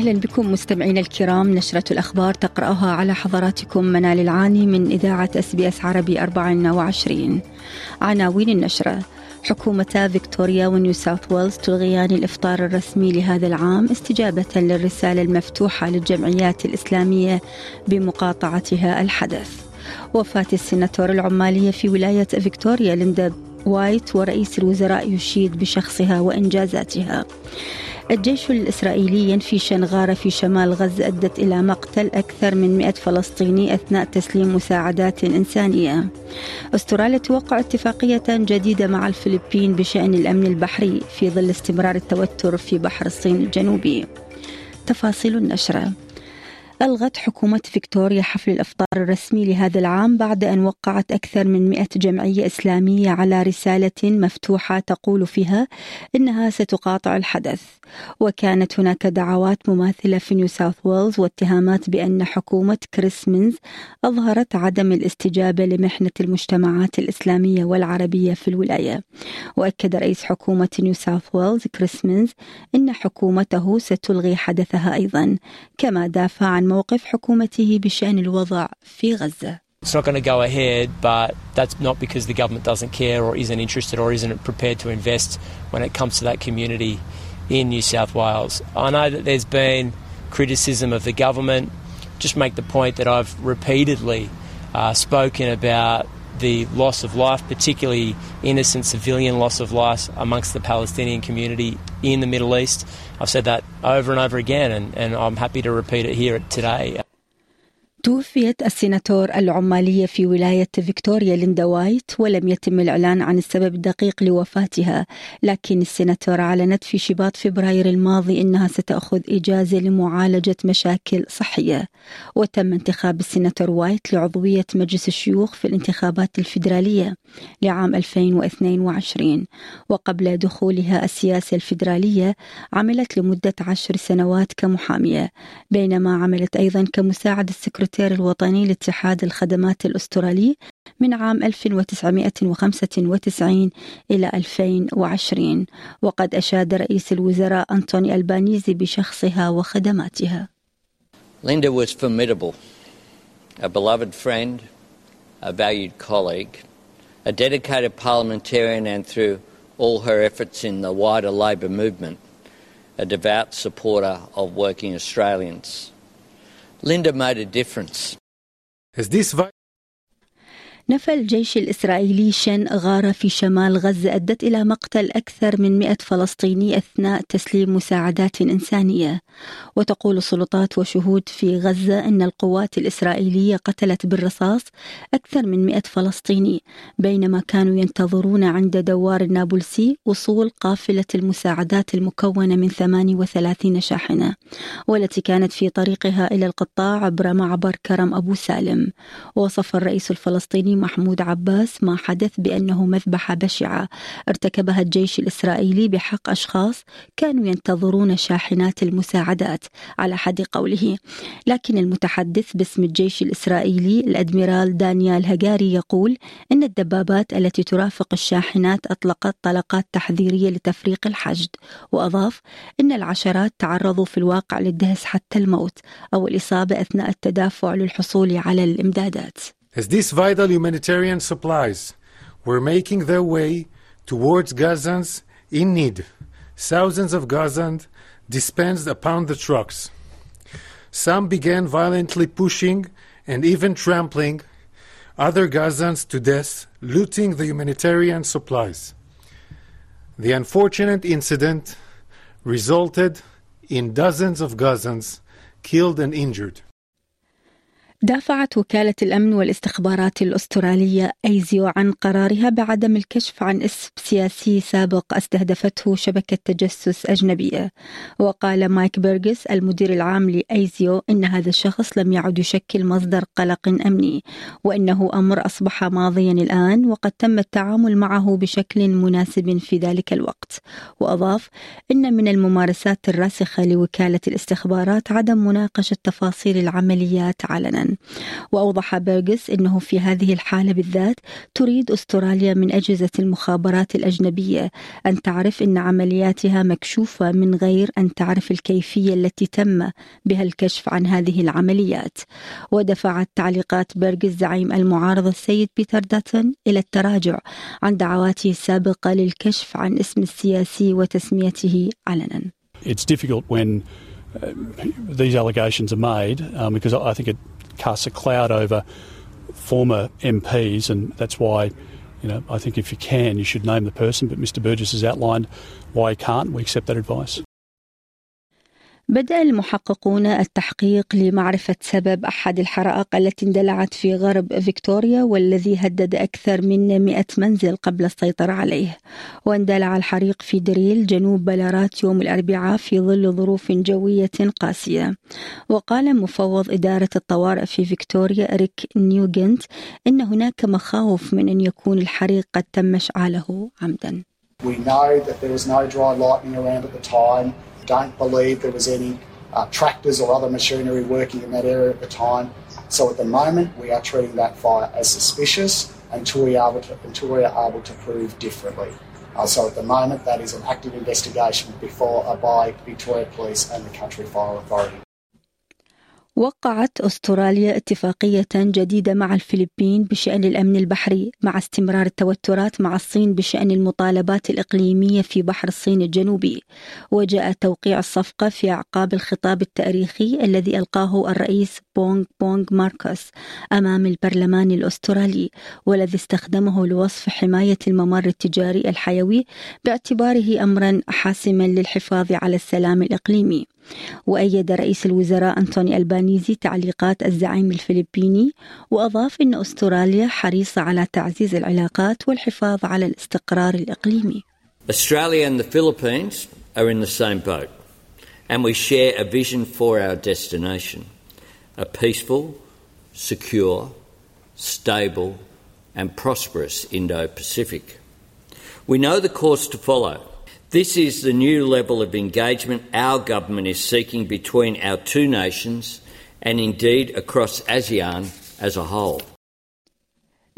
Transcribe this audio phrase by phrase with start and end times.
[0.00, 1.54] أهلا بكم مستمعينا الكرام.
[1.54, 7.40] نشرة الأخبار تقرأها على حضراتكم منال العاني من إذاعة أس بي أس عربي 24
[8.00, 8.98] عناوين النشرة؟
[9.42, 17.40] حكومتا فيكتوريا ونيو ساوث ويلز تلغيان الإفطار الرسمي لهذا العام استجابة للرسالة المفتوحة للجمعيات الإسلامية
[17.88, 19.50] بمقاطعتها الحدث.
[20.14, 23.32] وفاة السناتور العمالية في ولاية فيكتوريا ليندا
[23.66, 27.24] وايت ورئيس الوزراء يشيد بشخصها وإنجازاتها.
[28.10, 33.74] الجيش الإسرائيلي ينفي شن غارة في شمال غزة أدت إلى مقتل أكثر من 100 فلسطيني
[33.74, 36.08] أثناء تسليم مساعدات إنسانية.
[36.74, 43.06] أستراليا توقع اتفاقية جديدة مع الفلبين بشأن الأمن البحري في ظل استمرار التوتر في بحر
[43.06, 44.06] الصين الجنوبي.
[44.86, 45.92] تفاصيل النشرة.
[46.82, 52.46] ألغت حكومة فيكتوريا حفل الإفطار الرسمي لهذا العام بعد أن وقعت أكثر من 100 جمعية
[52.46, 55.68] إسلامية على رسالة مفتوحة تقول فيها
[56.14, 57.62] إنها ستقاطع الحدث.
[58.20, 63.56] وكانت هناك دعوات مماثلة في نيو ساوث ويلز واتهامات بأن حكومة كريسمنز
[64.04, 69.00] أظهرت عدم الاستجابة لمحنة المجتمعات الإسلامية والعربية في الولاية.
[69.56, 72.30] وأكد رئيس حكومة نيو ساوث ويلز كريسمنز
[72.74, 75.36] إن حكومته ستلغي حدثها أيضا.
[75.78, 80.89] كما دافع عن موقف حكومته بشأن الوضع في غزة It's not going to go ahead,
[80.99, 84.89] but that's not because the government doesn't care or isn't interested or isn't prepared to
[84.89, 86.99] invest when it comes to that community
[87.49, 88.63] in New South Wales.
[88.75, 89.93] I know that there's been
[90.31, 91.71] criticism of the government.
[92.17, 94.29] Just make the point that I've repeatedly
[94.73, 96.07] uh, spoken about
[96.39, 102.19] the loss of life, particularly innocent civilian loss of life amongst the Palestinian community in
[102.19, 102.87] the Middle East.
[103.20, 106.42] I've said that over and over again, and, and I'm happy to repeat it here
[106.48, 106.99] today.
[108.02, 115.06] توفيت السيناتور العمالية في ولاية فيكتوريا ليندا وايت ولم يتم الإعلان عن السبب الدقيق لوفاتها.
[115.42, 121.88] لكن السيناتور أعلنت في شباط فبراير الماضي أنها ستأخذ إجازة لمعالجة مشاكل صحية.
[122.36, 127.14] وتم انتخاب السيناتور وايت لعضوية مجلس الشيوخ في الانتخابات الفيدرالية
[127.62, 129.46] لعام 2022
[129.88, 132.36] وقبل دخولها السياسة الفيدرالية
[132.72, 135.30] عملت لمدة عشر سنوات كمحامية
[135.70, 140.56] بينما عملت أيضا كمساعد السكرتير السكرتير الوطني لاتحاد الخدمات الأسترالي
[141.00, 143.70] من عام 1995
[144.10, 145.66] إلى 2020
[146.02, 150.48] وقد أشاد رئيس الوزراء أنتوني ألبانيزي بشخصها وخدماتها
[151.42, 152.54] Linda was formidable,
[153.58, 154.62] a beloved friend,
[155.42, 156.62] a valued colleague,
[157.24, 159.40] a dedicated parliamentarian and through
[159.78, 162.18] all her efforts in the wider Labor movement,
[162.98, 165.90] a devout supporter of working Australians.
[166.82, 168.16] Linda made a difference.
[168.96, 169.32] As this
[170.90, 176.78] نفى الجيش الإسرائيلي شن غارة في شمال غزة أدت إلى مقتل أكثر من 100 فلسطيني
[176.78, 179.20] أثناء تسليم مساعدات إنسانية.
[179.76, 184.62] وتقول سلطات وشهود في غزة أن القوات الإسرائيلية قتلت بالرصاص
[185.14, 186.62] أكثر من 100 فلسطيني
[186.98, 194.34] بينما كانوا ينتظرون عند دوار النابلسي وصول قافلة المساعدات المكونة من 38 شاحنة
[194.88, 198.92] والتي كانت في طريقها إلى القطاع عبر معبر كرم أبو سالم.
[199.36, 203.88] وصف الرئيس الفلسطيني محمود عباس ما حدث بأنه مذبحة بشعة.
[204.28, 206.84] ارتكبها الجيش الإسرائيلي بحق أشخاص
[207.16, 209.64] كانوا ينتظرون شاحنات المساعدات
[209.98, 210.98] على حد قوله.
[211.46, 216.16] لكن المتحدث باسم الجيش الإسرائيلي الأدميرال دانيال هجاري يقول
[216.52, 221.48] إن الدبابات التي ترافق الشاحنات أطلقت طلقات تحذيرية لتفريق الحشد.
[221.92, 222.40] وأضاف
[222.80, 225.78] إن العشرات تعرضوا في الواقع للدهس حتى الموت
[226.14, 229.59] أو الإصابة أثناء التدافع للحصول على الإمدادات.
[229.76, 231.94] As these vital humanitarian supplies
[232.44, 233.68] were making their way
[234.04, 236.04] towards Gazans in need,
[236.56, 237.86] thousands of Gazans
[238.28, 239.90] dispensed upon the trucks.
[240.90, 242.86] Some began violently pushing
[243.28, 244.40] and even trampling
[245.16, 248.94] other Gazans to death, looting the humanitarian supplies.
[250.18, 251.76] The unfortunate incident
[252.42, 253.20] resulted
[253.68, 255.20] in dozens of Gazans
[255.62, 256.62] killed and injured.
[258.02, 265.96] دافعت وكالة الأمن والاستخبارات الأسترالية أيزيو عن قرارها بعدم الكشف عن إسم سياسي سابق استهدفته
[265.96, 267.72] شبكة تجسس أجنبية.
[268.18, 274.24] وقال مايك بيرغس المدير العام لأيزيو إن هذا الشخص لم يعد يشكل مصدر قلق أمني
[274.64, 280.58] وإنه أمر أصبح ماضيا الآن وقد تم التعامل معه بشكل مناسب في ذلك الوقت.
[281.00, 281.48] وأضاف
[281.90, 287.89] إن من الممارسات الراسخة لوكالة الاستخبارات عدم مناقشة تفاصيل العمليات علنا.
[288.52, 291.16] وأوضح بيرغس أنه في هذه الحالة بالذات
[291.54, 294.70] تريد أستراليا من أجهزة المخابرات الأجنبية
[295.06, 299.90] أن تعرف أن عملياتها مكشوفة من غير أن تعرف الكيفية التي تم
[300.24, 302.18] بها الكشف عن هذه العمليات.
[302.70, 307.38] ودفعت تعليقات بيرغس زعيم المعارضة السيد بيتر داتن إلى التراجع
[307.82, 312.42] عن دعواته السابقة للكشف عن اسم السياسي وتسميته علنا.
[312.82, 313.82] It's difficult when
[314.42, 314.52] uh,
[315.20, 317.36] these allegations are made um, because I think it
[317.80, 318.84] casts a cloud over
[319.54, 321.72] former MPs, and that's why,
[322.22, 324.28] you know, I think if you can, you should name the person.
[324.28, 324.62] But Mr.
[324.62, 325.48] Burgess has outlined
[325.92, 326.52] why he can't.
[326.52, 327.42] We accept that advice.
[329.10, 336.62] بدأ المحققون التحقيق لمعرفة سبب أحد الحرائق التي اندلعت في غرب فيكتوريا والذي هدد أكثر
[336.62, 338.98] من 100 منزل قبل السيطرة عليه.
[339.44, 344.30] واندلع الحريق في دريل جنوب بلارات يوم الأربعاء في ظل ظروف جوية
[344.60, 345.16] قاسية.
[345.68, 349.62] وقال مفوض إدارة الطوارئ في فيكتوريا ريك نيوغنت
[350.06, 354.22] إن هناك مخاوف من أن يكون الحريق قد تم إشعاله عمدا.
[354.62, 357.54] We know that there was no dry lightning around at the time.
[357.90, 359.18] Don't believe there was any
[359.52, 362.54] uh, tractors or other machinery working in that area at the time.
[362.88, 366.82] So at the moment, we are treating that fire as suspicious until we are able
[366.82, 368.92] to, until we are able to prove differently.
[369.34, 373.72] Uh, so at the moment, that is an active investigation before uh, by Victoria Police
[373.72, 374.94] and the Country Fire Authority.
[376.40, 383.70] وقعت أستراليا اتفاقية جديدة مع الفلبين بشأن الأمن البحري مع استمرار التوترات مع الصين بشأن
[383.70, 386.62] المطالبات الإقليمية في بحر الصين الجنوبي.
[387.10, 393.30] وجاء توقيع الصفقه في أعقاب الخطاب التاريخي الذي ألقاه الرئيس بونغ بونغ ماركوس
[393.72, 395.50] أمام البرلمان الأسترالي
[395.86, 399.46] والذي استخدمه لوصف حماية الممر التجاري الحيوي
[399.84, 403.66] باعتباره امرا حاسما للحفاظ على السلام الإقليمي.
[404.26, 408.52] وأيد رئيس الوزراء أنتوني ألبانيزي تعليقات الزعيم الفلبيني
[408.90, 414.42] وأضاف أن أستراليا حريصة على تعزيز العلاقات والحفاظ على الاستقرار الإقليمي.
[414.88, 417.70] Australia and the Philippines are in the same boat,
[418.48, 421.19] and we share a vision for our destination.
[421.76, 422.56] A peaceful,
[423.12, 423.92] secure,
[424.54, 425.38] stable,
[425.94, 427.98] and prosperous Indo Pacific.
[428.86, 430.26] We know the course to follow.
[430.70, 436.00] This is the new level of engagement our government is seeking between our two nations
[436.42, 438.30] and indeed across ASEAN
[438.60, 439.22] as a whole.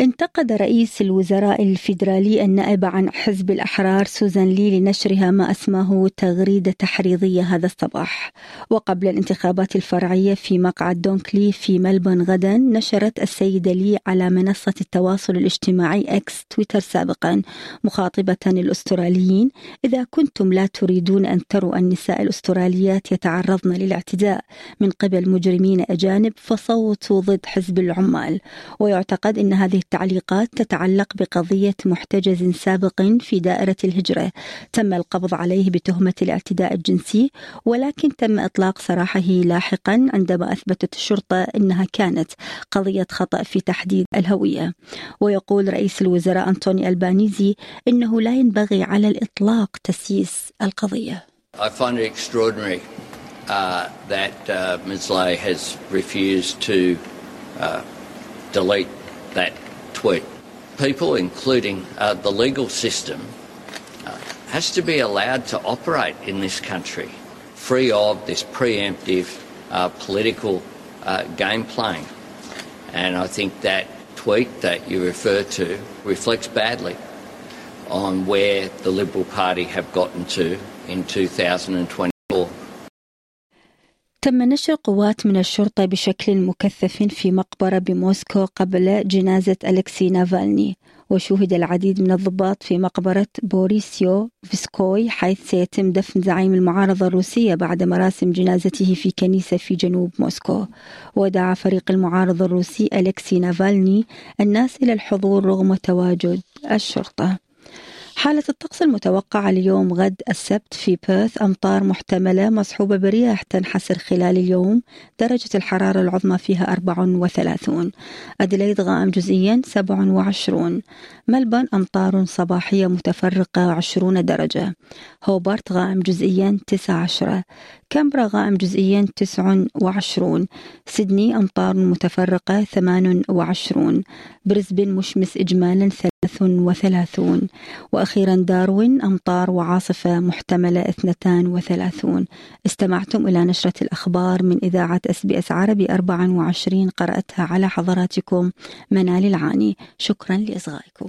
[0.00, 7.42] انتقد رئيس الوزراء الفيدرالي النائب عن حزب الأحرار سوزان لي لنشرها ما أسماه تغريدة تحريضية
[7.42, 8.32] هذا الصباح.
[8.70, 15.36] وقبل الانتخابات الفرعية في مقعد دونكلي في ملبورن غدا نشرت السيدة لي على منصة التواصل
[15.36, 17.42] الاجتماعي إكس تويتر سابقا
[17.84, 19.50] مخاطبة الأستراليين
[19.84, 24.44] إذا كنتم لا تريدون أن تروا النساء الأستراليات يتعرضن للاعتداء
[24.80, 28.40] من قبل مجرمين أجانب فصوتوا ضد حزب العمال
[28.80, 34.32] ويعتقد أن هذه التعليقات تتعلق بقضية محتجز سابق في دائرة الهجرة
[34.72, 37.30] تم القبض عليه بتهمة الاعتداء الجنسي
[37.64, 42.32] ولكن تم إطلاق سراحه لاحقا عندما أثبتت الشرطة أنها كانت
[42.70, 44.74] قضية خطأ في تحديد الهوية
[45.20, 47.56] ويقول رئيس الوزراء أنتوني ألبانيزي
[47.88, 51.26] أنه لا ينبغي على الإطلاق تسييس القضية
[51.58, 52.80] I find it extraordinary
[53.48, 55.10] uh, that uh, Ms.
[55.10, 56.96] Lay has refused to
[57.58, 57.82] uh,
[58.52, 58.88] delete
[59.34, 59.52] that
[60.00, 60.24] tweet.
[60.78, 63.20] People, including uh, the legal system,
[64.06, 64.16] uh,
[64.48, 67.10] has to be allowed to operate in this country
[67.54, 69.38] free of this preemptive
[69.70, 70.62] uh, political
[71.02, 72.06] uh, game playing.
[72.94, 76.96] And I think that tweet that you refer to reflects badly
[77.90, 82.19] on where the Liberal Party have gotten to in 2024.
[84.22, 90.76] تم نشر قوات من الشرطة بشكل مكثف في مقبرة بموسكو قبل جنازة ألكسي نافالني
[91.10, 98.32] وشوهد العديد من الضباط في مقبرة بوريسوفسكوي حيث سيتم دفن زعيم المعارضة الروسية بعد مراسم
[98.32, 100.66] جنازته في كنيسة في جنوب موسكو.
[101.16, 104.06] ودعا فريق المعارضة الروسي ألكسي نافالني
[104.40, 107.49] الناس إلى الحضور رغم تواجد الشرطة.
[108.20, 114.82] حالة الطقس المتوقعة اليوم غد السبت في بيرث أمطار محتملة مصحوبة برياح تنحسر خلال اليوم.
[115.20, 117.92] درجة الحرارة العظمى فيها 34
[118.40, 120.82] أدليد غائم جزئيا 27
[121.28, 124.74] ملبون أمطار صباحية متفرقة 20 درجة.
[125.24, 127.42] هوبرت غائم جزئيا 19
[127.90, 130.46] كامبرا غائم جزئيا 29
[130.86, 134.02] سيدني أمطار متفرقة 28
[134.44, 135.90] بريسبن مشمس إجمالا
[136.26, 137.48] 33
[137.92, 142.26] وأخيرا داروين أمطار وعاصفة محتملة 32
[142.66, 148.50] استمعتم إلى نشرة الأخبار من إذاعة أس بي أس عربي 24 قرأتها على حضراتكم
[148.90, 149.76] منال العاني.
[149.98, 151.08] شكرا لإصغائكم.